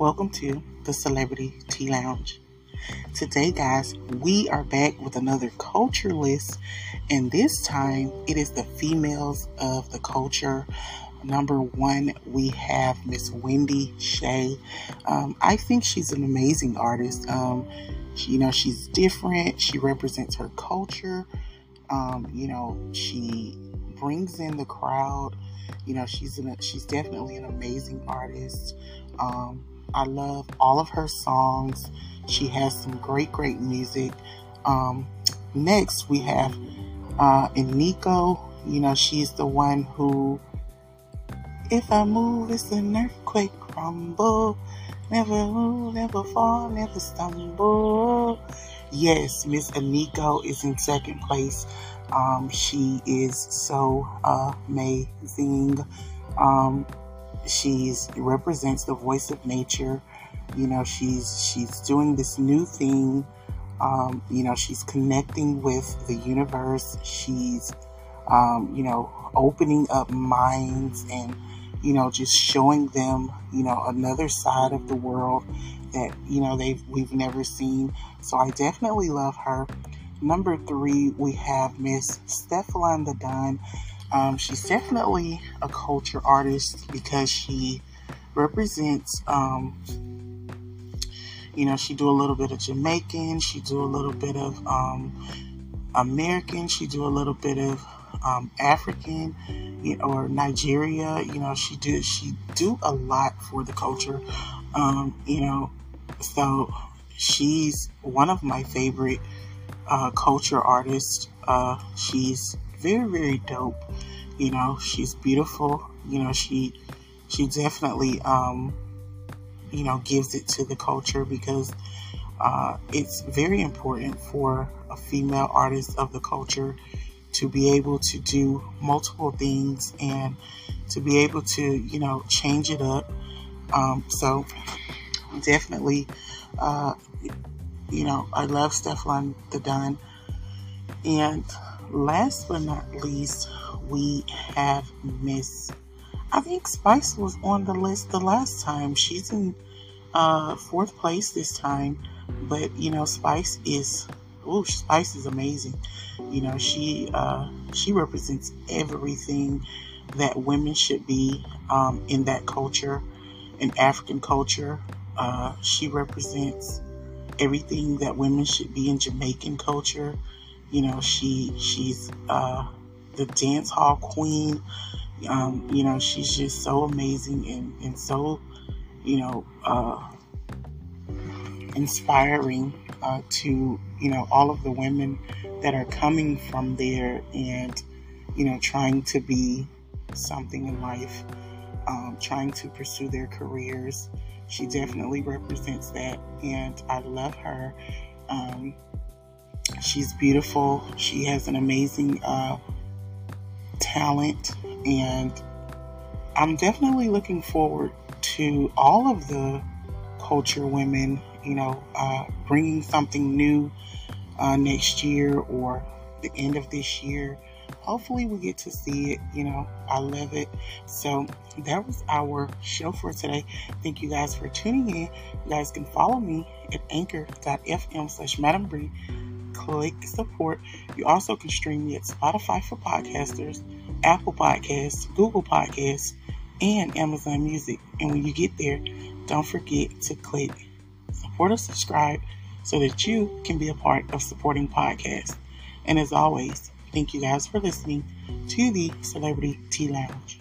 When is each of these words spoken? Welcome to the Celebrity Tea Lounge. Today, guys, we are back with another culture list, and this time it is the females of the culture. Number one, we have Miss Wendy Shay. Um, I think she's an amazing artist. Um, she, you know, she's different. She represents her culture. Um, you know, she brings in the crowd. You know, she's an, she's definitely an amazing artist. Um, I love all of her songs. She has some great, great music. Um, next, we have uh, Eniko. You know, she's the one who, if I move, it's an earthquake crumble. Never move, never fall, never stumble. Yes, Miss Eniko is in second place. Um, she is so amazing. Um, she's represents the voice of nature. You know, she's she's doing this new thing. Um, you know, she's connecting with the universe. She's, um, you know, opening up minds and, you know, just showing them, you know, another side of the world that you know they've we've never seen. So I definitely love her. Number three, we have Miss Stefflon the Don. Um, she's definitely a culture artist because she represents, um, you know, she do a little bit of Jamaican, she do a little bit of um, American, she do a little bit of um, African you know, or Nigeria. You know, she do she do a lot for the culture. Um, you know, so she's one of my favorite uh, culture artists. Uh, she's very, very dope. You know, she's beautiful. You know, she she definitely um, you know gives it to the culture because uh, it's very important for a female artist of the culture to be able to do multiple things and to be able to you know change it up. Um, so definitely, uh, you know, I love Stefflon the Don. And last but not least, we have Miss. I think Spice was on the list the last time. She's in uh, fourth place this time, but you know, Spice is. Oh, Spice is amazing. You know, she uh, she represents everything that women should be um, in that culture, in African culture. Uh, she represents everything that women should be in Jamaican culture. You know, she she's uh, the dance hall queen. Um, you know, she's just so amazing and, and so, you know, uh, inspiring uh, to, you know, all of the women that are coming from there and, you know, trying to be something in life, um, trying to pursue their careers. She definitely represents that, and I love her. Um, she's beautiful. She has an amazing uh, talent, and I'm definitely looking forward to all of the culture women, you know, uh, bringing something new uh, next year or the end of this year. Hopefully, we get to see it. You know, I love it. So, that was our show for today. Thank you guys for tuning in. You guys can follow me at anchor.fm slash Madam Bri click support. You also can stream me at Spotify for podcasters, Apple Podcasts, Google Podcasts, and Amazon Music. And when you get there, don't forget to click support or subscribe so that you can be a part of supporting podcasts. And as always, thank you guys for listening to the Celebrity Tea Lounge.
Welcome 0.00 0.30
to 0.30 0.62
the 0.84 0.94
Celebrity 0.94 1.52
Tea 1.68 1.90
Lounge. 1.90 2.40
Today, 3.14 3.52
guys, 3.52 3.96
we 4.20 4.48
are 4.48 4.64
back 4.64 4.98
with 4.98 5.14
another 5.14 5.50
culture 5.58 6.14
list, 6.14 6.58
and 7.10 7.30
this 7.30 7.60
time 7.66 8.10
it 8.26 8.38
is 8.38 8.50
the 8.50 8.64
females 8.64 9.46
of 9.58 9.92
the 9.92 9.98
culture. 9.98 10.66
Number 11.22 11.60
one, 11.60 12.14
we 12.24 12.48
have 12.48 12.96
Miss 13.06 13.30
Wendy 13.30 13.92
Shay. 13.98 14.56
Um, 15.04 15.36
I 15.42 15.56
think 15.56 15.84
she's 15.84 16.12
an 16.12 16.24
amazing 16.24 16.78
artist. 16.78 17.28
Um, 17.28 17.68
she, 18.14 18.32
you 18.32 18.38
know, 18.38 18.52
she's 18.52 18.88
different. 18.88 19.60
She 19.60 19.76
represents 19.76 20.34
her 20.36 20.50
culture. 20.56 21.26
Um, 21.90 22.26
you 22.32 22.48
know, 22.48 22.74
she 22.92 23.54
brings 23.96 24.40
in 24.40 24.56
the 24.56 24.64
crowd. 24.64 25.36
You 25.84 25.92
know, 25.92 26.06
she's 26.06 26.38
an, 26.38 26.56
she's 26.60 26.86
definitely 26.86 27.36
an 27.36 27.44
amazing 27.44 28.02
artist. 28.08 28.76
Um, 29.18 29.62
I 29.94 30.04
love 30.04 30.48
all 30.58 30.78
of 30.78 30.88
her 30.90 31.08
songs. 31.08 31.90
She 32.28 32.46
has 32.48 32.80
some 32.80 32.96
great, 32.98 33.32
great 33.32 33.60
music. 33.60 34.12
Um, 34.64 35.06
next, 35.54 36.08
we 36.08 36.20
have 36.20 36.54
uh, 37.18 37.48
Eniko. 37.50 38.38
You 38.66 38.80
know, 38.80 38.94
she's 38.94 39.32
the 39.32 39.46
one 39.46 39.84
who, 39.84 40.38
if 41.70 41.90
I 41.90 42.04
move, 42.04 42.50
it's 42.50 42.70
an 42.70 42.96
earthquake 42.96 43.52
crumble. 43.58 44.56
Never 45.10 45.46
move, 45.46 45.94
never 45.94 46.22
fall, 46.22 46.68
never 46.68 47.00
stumble. 47.00 48.38
Yes, 48.92 49.46
Miss 49.46 49.70
Eniko 49.72 50.44
is 50.44 50.62
in 50.62 50.78
second 50.78 51.20
place. 51.22 51.66
Um, 52.12 52.48
she 52.48 53.00
is 53.06 53.36
so 53.36 54.06
amazing. 54.68 55.78
Um, 56.38 56.86
she's 57.46 58.08
represents 58.16 58.84
the 58.84 58.94
voice 58.94 59.30
of 59.30 59.44
nature. 59.44 60.00
You 60.56 60.66
know, 60.66 60.84
she's 60.84 61.44
she's 61.44 61.80
doing 61.80 62.16
this 62.16 62.38
new 62.38 62.66
thing. 62.66 63.26
Um, 63.80 64.22
you 64.30 64.44
know, 64.44 64.54
she's 64.54 64.82
connecting 64.82 65.62
with 65.62 66.06
the 66.06 66.14
universe. 66.14 66.98
She's, 67.02 67.72
um, 68.28 68.72
you 68.74 68.82
know, 68.82 69.10
opening 69.34 69.86
up 69.90 70.10
minds 70.10 71.06
and, 71.10 71.34
you 71.82 71.94
know, 71.94 72.10
just 72.10 72.36
showing 72.36 72.88
them, 72.88 73.32
you 73.54 73.64
know, 73.64 73.82
another 73.86 74.28
side 74.28 74.72
of 74.72 74.86
the 74.86 74.96
world 74.96 75.44
that 75.92 76.14
you 76.28 76.40
know 76.40 76.56
they've 76.56 76.82
we've 76.88 77.12
never 77.12 77.44
seen. 77.44 77.94
So 78.20 78.36
I 78.36 78.50
definitely 78.50 79.10
love 79.10 79.36
her. 79.36 79.66
Number 80.20 80.56
three, 80.58 81.10
we 81.16 81.32
have 81.32 81.78
Miss 81.78 82.18
Stefflon 82.26 83.06
the 83.06 83.14
Don. 83.14 83.58
Um, 84.12 84.36
she's 84.36 84.68
definitely 84.68 85.40
a 85.62 85.68
culture 85.68 86.20
artist 86.24 86.90
because 86.90 87.30
she 87.30 87.80
represents, 88.34 89.22
um, 89.26 89.76
you 91.54 91.66
know, 91.66 91.76
she 91.76 91.94
do 91.94 92.08
a 92.08 92.12
little 92.12 92.34
bit 92.34 92.50
of 92.50 92.58
Jamaican, 92.58 93.40
she 93.40 93.60
do 93.60 93.80
a 93.80 93.86
little 93.86 94.12
bit 94.12 94.36
of 94.36 94.66
um, 94.66 95.12
American, 95.94 96.68
she 96.68 96.86
do 96.86 97.04
a 97.04 97.08
little 97.08 97.34
bit 97.34 97.58
of 97.58 97.84
um, 98.24 98.50
African 98.58 99.34
you 99.82 99.96
know, 99.96 100.04
or 100.04 100.28
Nigeria. 100.28 101.20
You 101.22 101.40
know, 101.40 101.54
she 101.54 101.76
do 101.76 102.02
she 102.02 102.34
do 102.54 102.78
a 102.82 102.92
lot 102.92 103.40
for 103.42 103.64
the 103.64 103.72
culture. 103.72 104.20
Um, 104.74 105.20
you 105.26 105.40
know, 105.40 105.70
so 106.20 106.72
she's 107.16 107.90
one 108.02 108.30
of 108.30 108.42
my 108.42 108.62
favorite 108.62 109.20
uh, 109.88 110.10
culture 110.10 110.60
artists. 110.60 111.28
Uh, 111.46 111.78
she's 111.96 112.56
very, 112.80 113.08
very 113.08 113.38
dope. 113.38 113.76
You 114.38 114.50
know, 114.50 114.78
she's 114.80 115.14
beautiful. 115.14 115.84
You 116.08 116.22
know, 116.22 116.32
she 116.32 116.74
she 117.28 117.46
definitely 117.46 118.20
um, 118.22 118.74
you 119.70 119.84
know 119.84 119.98
gives 120.04 120.34
it 120.34 120.48
to 120.48 120.64
the 120.64 120.76
culture 120.76 121.24
because 121.24 121.72
uh, 122.40 122.78
it's 122.92 123.20
very 123.22 123.60
important 123.60 124.18
for 124.18 124.68
a 124.90 124.96
female 124.96 125.48
artist 125.52 125.98
of 125.98 126.12
the 126.12 126.20
culture 126.20 126.74
to 127.32 127.48
be 127.48 127.76
able 127.76 127.98
to 127.98 128.18
do 128.18 128.62
multiple 128.80 129.30
things 129.30 129.92
and 130.00 130.34
to 130.88 131.00
be 131.00 131.18
able 131.18 131.42
to 131.42 131.62
you 131.62 131.98
know 131.98 132.24
change 132.28 132.70
it 132.70 132.80
up. 132.80 133.10
Um, 133.72 134.04
so 134.08 134.46
definitely, 135.42 136.08
uh, 136.58 136.94
you 137.90 138.04
know, 138.04 138.26
I 138.32 138.46
love 138.46 138.72
Stefflon 138.72 139.34
the 139.50 139.60
Don. 139.60 139.98
And 141.04 141.44
last 141.90 142.48
but 142.48 142.60
not 142.62 142.84
least, 143.02 143.48
we 143.88 144.24
have 144.54 144.90
Miss. 145.20 145.70
I 146.32 146.40
think 146.40 146.68
Spice 146.68 147.16
was 147.16 147.36
on 147.42 147.64
the 147.64 147.74
list 147.74 148.10
the 148.10 148.20
last 148.20 148.62
time. 148.62 148.94
She's 148.94 149.32
in 149.32 149.54
uh, 150.14 150.56
fourth 150.56 150.96
place 150.96 151.30
this 151.30 151.56
time, 151.56 151.98
but 152.42 152.74
you 152.76 152.90
know, 152.90 153.04
Spice 153.04 153.58
is. 153.64 154.06
Oh, 154.46 154.62
Spice 154.62 155.16
is 155.16 155.26
amazing. 155.26 155.78
You 156.30 156.42
know, 156.42 156.58
she 156.58 157.10
uh, 157.12 157.48
she 157.72 157.92
represents 157.92 158.52
everything 158.70 159.66
that 160.16 160.36
women 160.36 160.74
should 160.74 161.06
be 161.06 161.44
um, 161.68 162.02
in 162.08 162.24
that 162.24 162.46
culture, 162.46 163.02
in 163.58 163.76
African 163.78 164.20
culture. 164.20 164.78
Uh, 165.16 165.54
she 165.60 165.88
represents 165.88 166.80
everything 167.38 167.98
that 167.98 168.16
women 168.16 168.44
should 168.44 168.72
be 168.74 168.88
in 168.88 168.98
Jamaican 168.98 169.58
culture. 169.58 170.14
You 170.70 170.82
know, 170.82 171.00
she 171.00 171.52
she's 171.58 172.10
uh, 172.28 172.66
the 173.16 173.26
dance 173.26 173.70
hall 173.70 173.96
queen. 173.96 174.62
Um, 175.28 175.68
you 175.70 175.84
know, 175.84 175.98
she's 175.98 176.34
just 176.34 176.62
so 176.62 176.84
amazing 176.84 177.46
and, 177.46 177.74
and 177.82 177.98
so, 177.98 178.40
you 179.04 179.18
know, 179.18 179.44
uh, 179.64 180.02
inspiring 181.76 182.72
uh, 183.02 183.20
to, 183.28 183.78
you 184.00 184.10
know, 184.10 184.26
all 184.30 184.50
of 184.50 184.62
the 184.62 184.70
women 184.70 185.18
that 185.62 185.74
are 185.74 185.84
coming 185.86 186.38
from 186.38 186.74
there 186.76 187.20
and, 187.34 187.82
you 188.34 188.46
know, 188.46 188.58
trying 188.60 189.02
to 189.02 189.20
be 189.20 189.66
something 190.14 190.66
in 190.68 190.80
life, 190.80 191.22
um, 191.86 192.16
trying 192.18 192.50
to 192.52 192.68
pursue 192.68 193.08
their 193.08 193.26
careers. 193.26 194.08
She 194.48 194.66
definitely 194.66 195.20
represents 195.20 195.90
that, 195.90 196.18
and 196.42 196.82
I 196.88 197.00
love 197.00 197.34
her. 197.36 197.74
Um, 198.30 198.74
she's 199.80 200.12
beautiful. 200.12 200.84
She 200.96 201.24
has 201.24 201.48
an 201.48 201.56
amazing 201.56 202.22
uh, 202.22 202.58
talent, 203.78 204.52
and 204.86 205.32
I'm 206.36 206.56
definitely 206.56 207.08
looking 207.08 207.42
forward 207.42 207.92
to 208.20 208.72
all 208.76 209.10
of 209.10 209.26
the 209.28 209.62
culture 210.20 210.66
women, 210.66 211.20
you 211.44 211.54
know, 211.54 211.82
uh, 211.94 212.24
bringing 212.46 212.82
something 212.82 213.36
new 213.36 213.70
uh, 214.38 214.56
next 214.56 215.02
year 215.02 215.38
or 215.38 215.82
the 216.22 216.30
end 216.36 216.56
of 216.56 216.68
this 216.70 217.02
year. 217.02 217.38
Hopefully, 217.80 218.26
we 218.26 218.38
get 218.38 218.58
to 218.58 218.70
see 218.70 219.12
it. 219.12 219.20
You 219.32 219.44
know, 219.44 219.66
I 219.88 219.98
love 219.98 220.34
it. 220.34 220.48
So, 220.86 221.26
that 221.64 221.86
was 221.86 222.04
our 222.08 222.48
show 222.62 222.92
for 222.92 223.12
today. 223.12 223.44
Thank 223.82 224.02
you 224.02 224.10
guys 224.10 224.34
for 224.34 224.48
tuning 224.48 224.88
in. 224.90 225.02
You 225.44 225.50
guys 225.50 225.70
can 225.70 225.84
follow 225.84 226.20
me 226.20 226.46
at 226.72 226.80
anchor.fm 226.90 228.10
slash 228.10 228.38
Madam 228.38 228.66
Bri 228.66 228.90
click 229.60 229.94
support. 230.04 230.58
You 230.96 231.06
also 231.06 231.36
can 231.36 231.50
stream 231.50 231.86
me 231.86 231.96
at 231.96 232.02
Spotify 232.02 232.64
for 232.64 232.76
podcasters, 232.76 233.62
Apple 234.02 234.32
Podcasts, 234.32 235.14
Google 235.14 235.42
Podcasts, 235.42 236.14
and 236.62 236.96
Amazon 236.96 237.44
Music. 237.44 237.78
And 238.00 238.10
when 238.10 238.24
you 238.24 238.32
get 238.32 238.56
there, 238.56 238.80
don't 239.26 239.46
forget 239.46 240.00
to 240.02 240.14
click 240.16 240.50
support 241.12 241.52
or 241.52 241.58
subscribe 241.58 242.20
so 242.62 242.78
that 242.80 243.06
you 243.06 243.40
can 243.44 243.58
be 243.58 243.68
a 243.68 243.74
part 243.74 244.10
of 244.14 244.22
supporting 244.22 244.66
podcasts. 244.66 245.36
And 245.84 245.98
as 245.98 246.12
always, 246.12 246.70
thank 246.92 247.12
you 247.12 247.20
guys 247.20 247.46
for 247.46 247.60
listening 247.60 248.04
to 248.48 248.72
the 248.72 248.90
Celebrity 249.02 249.58
Tea 249.70 249.88
Lounge. 249.88 250.39